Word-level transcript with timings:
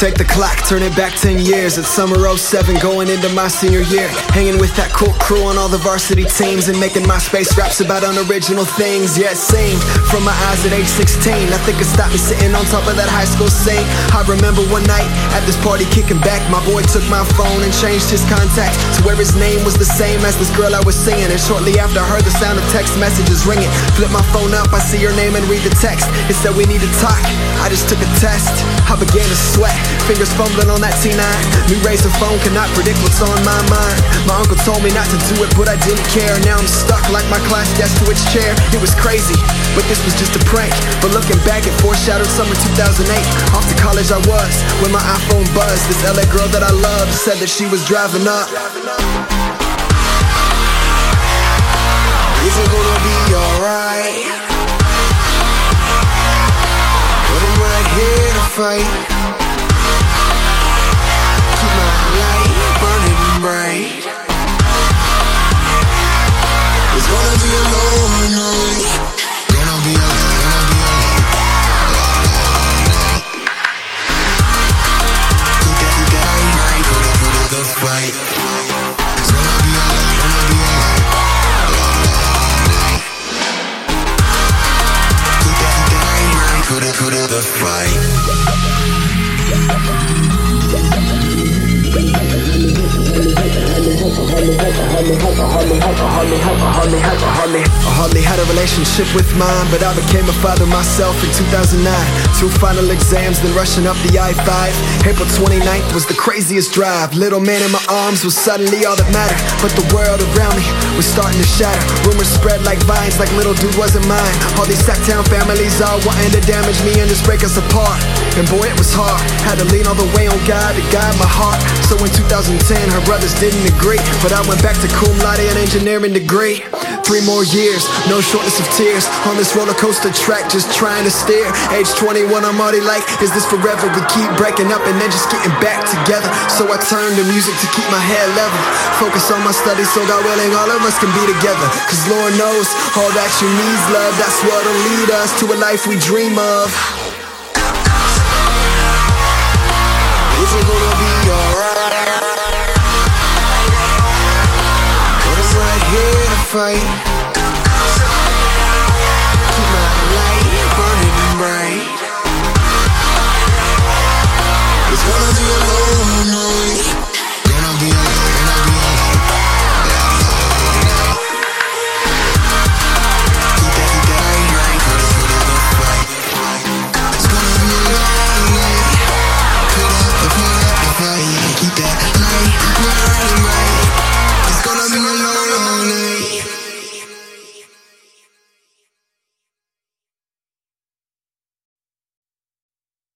Take 0.00 0.16
the 0.16 0.24
clock, 0.24 0.56
turn 0.64 0.80
it 0.80 0.96
back 0.96 1.12
10 1.12 1.44
years. 1.44 1.76
It's 1.76 1.84
summer 1.84 2.16
07, 2.16 2.80
going 2.80 3.12
into 3.12 3.28
my 3.36 3.52
senior 3.52 3.84
year. 3.92 4.08
Hanging 4.32 4.56
with 4.56 4.72
that 4.80 4.88
cool 4.96 5.12
crew 5.20 5.44
on 5.44 5.60
all 5.60 5.68
the 5.68 5.76
varsity 5.76 6.24
teams 6.24 6.72
and 6.72 6.80
making 6.80 7.04
MySpace 7.04 7.52
raps 7.60 7.84
about 7.84 8.00
unoriginal 8.00 8.64
things. 8.64 9.20
Yeah, 9.20 9.36
seemed 9.36 9.76
from 10.08 10.24
my 10.24 10.32
eyes 10.48 10.64
at 10.64 10.72
age 10.72 10.88
16. 10.88 11.52
Nothing 11.52 11.76
could 11.76 11.84
stop 11.84 12.08
me 12.08 12.16
sitting 12.16 12.56
on 12.56 12.64
top 12.72 12.88
of 12.88 12.96
that 12.96 13.12
high 13.12 13.28
school 13.28 13.52
scene. 13.52 13.84
I 14.16 14.24
remember 14.24 14.64
one 14.72 14.88
night 14.88 15.04
at 15.36 15.44
this 15.44 15.60
party 15.60 15.84
kicking 15.92 16.16
back. 16.24 16.40
My 16.48 16.64
boy 16.64 16.80
took 16.80 17.04
my 17.12 17.20
phone 17.36 17.60
and 17.60 17.68
changed 17.76 18.08
his 18.08 18.24
contact 18.24 18.80
to 18.96 19.04
where 19.04 19.20
his 19.20 19.36
name 19.36 19.68
was 19.68 19.76
the 19.76 19.84
same 19.84 20.24
as 20.24 20.32
this 20.40 20.48
girl 20.56 20.72
I 20.72 20.80
was 20.80 20.96
seeing. 20.96 21.28
And 21.28 21.36
shortly 21.36 21.76
after, 21.76 22.00
I 22.00 22.08
heard 22.08 22.24
the 22.24 22.32
sound 22.40 22.56
of 22.56 22.64
text 22.72 22.96
messages 22.96 23.44
ringing. 23.44 23.68
Flip 24.00 24.08
my 24.08 24.24
phone 24.32 24.56
up, 24.56 24.72
I 24.72 24.80
see 24.80 25.04
her 25.04 25.12
name 25.12 25.36
and 25.36 25.44
read 25.44 25.60
the 25.60 25.76
text. 25.76 26.08
It 26.32 26.40
said 26.40 26.56
we 26.56 26.64
need 26.64 26.80
to 26.80 26.92
talk. 27.04 27.20
I 27.60 27.68
just 27.68 27.84
took 27.92 28.00
a 28.00 28.08
test. 28.16 28.64
I 28.88 28.96
began 28.96 29.28
to 29.28 29.36
sweat. 29.52 29.89
Fingers 30.06 30.32
fumbling 30.34 30.70
on 30.70 30.82
that 30.82 30.94
T9. 30.98 31.18
Me 31.70 31.78
raise 31.86 32.02
the 32.02 32.10
phone, 32.18 32.38
cannot 32.42 32.66
predict 32.74 32.98
what's 33.02 33.22
on 33.22 33.38
my 33.46 33.60
mind. 33.70 33.96
My 34.26 34.38
uncle 34.42 34.58
told 34.66 34.82
me 34.82 34.90
not 34.90 35.06
to 35.10 35.18
do 35.30 35.42
it, 35.46 35.50
but 35.54 35.70
I 35.70 35.78
didn't 35.86 36.02
care. 36.10 36.34
Now 36.42 36.58
I'm 36.58 36.66
stuck 36.66 37.02
like 37.14 37.26
my 37.30 37.38
class 37.46 37.70
desk 37.78 37.98
to 38.02 38.10
its 38.10 38.26
chair. 38.34 38.54
It 38.74 38.80
was 38.82 38.90
crazy, 38.98 39.38
but 39.78 39.86
this 39.86 40.02
was 40.02 40.14
just 40.18 40.34
a 40.34 40.42
prank. 40.50 40.74
But 40.98 41.14
looking 41.14 41.38
back, 41.46 41.66
it 41.66 41.74
foreshadowed 41.78 42.30
summer 42.30 42.54
2008. 42.74 43.06
Off 43.54 43.66
to 43.70 43.76
college 43.78 44.10
I 44.10 44.20
was 44.26 44.54
when 44.82 44.90
my 44.90 45.02
iPhone 45.02 45.46
buzzed. 45.54 45.86
This 45.86 46.02
LA 46.02 46.26
girl 46.30 46.48
that 46.54 46.66
I 46.66 46.72
loved 46.74 47.14
said 47.14 47.38
that 47.38 47.50
she 47.50 47.66
was 47.70 47.86
driving 47.86 48.26
up. 48.26 48.50
Is 52.46 52.54
it 52.58 52.68
gonna 52.72 52.98
be 53.04 53.18
alright? 53.36 54.26
But 57.30 57.40
I'm 57.46 57.56
right 57.62 57.88
here 57.94 58.32
to 58.34 58.44
fight. 58.58 59.09
The 87.40 87.79
fight. 98.12 98.24
Had 98.30 98.38
a 98.38 98.46
relationship 98.46 99.06
with 99.14 99.26
mine, 99.36 99.66
but 99.70 99.82
I 99.82 99.94
became 99.94 100.28
a 100.28 100.36
father 100.38 100.66
myself 100.66 101.18
in 101.22 101.30
2009. 101.34 101.82
Two 102.38 102.48
final 102.62 102.90
exams, 102.90 103.40
then 103.40 103.54
rushing 103.54 103.86
up 103.86 103.96
the 104.06 104.18
I 104.18 104.32
5. 104.34 105.06
April 105.06 105.26
29th 105.26 105.94
was 105.94 106.06
the 106.06 106.14
craziest 106.14 106.72
drive. 106.72 107.14
Little 107.14 107.40
man 107.40 107.62
in 107.62 107.70
my 107.72 107.82
arms 107.90 108.24
was 108.24 108.36
suddenly 108.36 108.86
all 108.86 108.96
that 108.96 109.10
mattered, 109.10 109.40
but 109.58 109.74
the 109.74 109.86
world 109.94 110.22
around 110.34 110.54
me 110.54 110.66
was 110.96 111.06
starting 111.06 111.38
to 111.42 111.46
shatter. 111.46 111.82
Rumors 112.06 112.30
spread 112.30 112.62
like 112.62 112.78
vines, 112.86 113.18
like 113.18 113.30
little 113.34 113.54
dude 113.54 113.74
wasn't 113.74 114.06
mine. 114.06 114.36
All 114.58 114.66
these 114.66 114.82
sacktown 114.82 115.26
families 115.26 115.82
all 115.82 115.98
wanting 116.06 116.30
to 116.30 116.42
damage 116.46 116.78
me 116.86 117.02
and 117.02 117.10
just 117.10 117.26
break 117.26 117.42
us 117.42 117.58
apart. 117.58 117.98
And 118.38 118.46
boy, 118.46 118.70
it 118.70 118.78
was 118.78 118.94
hard. 118.94 119.18
Had 119.42 119.58
to 119.58 119.66
lean 119.74 119.90
all 119.90 119.98
the 119.98 120.08
way 120.14 120.30
on 120.30 120.38
God 120.46 120.78
to 120.78 120.84
guide 120.94 121.18
my 121.18 121.26
heart. 121.26 121.58
So 121.90 121.98
in 121.98 122.10
2010, 122.14 122.62
her 122.94 123.02
brothers 123.02 123.34
didn't 123.42 123.66
agree, 123.74 124.00
but 124.22 124.30
I 124.30 124.40
went 124.46 124.62
back 124.62 124.78
to 124.86 124.88
cum 124.94 125.12
laude 125.18 125.42
and 125.42 125.58
engineering 125.58 126.14
degree. 126.14 126.62
Three 127.10 127.26
more 127.26 127.42
years, 127.42 127.90
no 128.06 128.22
shortness 128.22 128.62
of 128.62 128.70
tears 128.78 129.02
On 129.26 129.34
this 129.34 129.50
roller 129.58 129.74
coaster 129.74 130.14
track, 130.14 130.46
just 130.46 130.70
trying 130.70 131.02
to 131.02 131.10
steer. 131.10 131.50
Age 131.74 131.90
21, 131.98 132.30
I'm 132.46 132.62
already 132.62 132.78
like, 132.78 133.02
is 133.18 133.34
this 133.34 133.42
forever? 133.50 133.90
We 133.90 133.98
keep 134.14 134.30
breaking 134.38 134.70
up 134.70 134.78
and 134.86 134.94
then 134.94 135.10
just 135.10 135.26
getting 135.26 135.50
back 135.58 135.82
together. 135.90 136.30
So 136.46 136.70
I 136.70 136.78
turn 136.78 137.10
to 137.18 137.24
music 137.26 137.58
to 137.58 137.68
keep 137.74 137.82
my 137.90 137.98
head 137.98 138.30
level. 138.38 138.54
Focus 139.02 139.26
on 139.34 139.42
my 139.42 139.50
studies 139.50 139.90
so 139.90 140.06
God 140.06 140.22
willing 140.22 140.54
all 140.54 140.70
of 140.70 140.86
us 140.86 141.02
can 141.02 141.10
be 141.10 141.26
together. 141.26 141.66
Cause 141.90 141.98
Lord 142.06 142.30
knows, 142.38 142.70
all 142.94 143.10
that 143.10 143.30
you 143.42 143.50
need's 143.58 143.86
love 143.90 144.14
That's 144.14 144.38
what'll 144.46 144.80
lead 144.94 145.10
us 145.18 145.34
to 145.42 145.50
a 145.50 145.58
life 145.58 145.90
we 145.90 145.98
dream 145.98 146.38
of 146.38 146.70
fight 156.50 157.09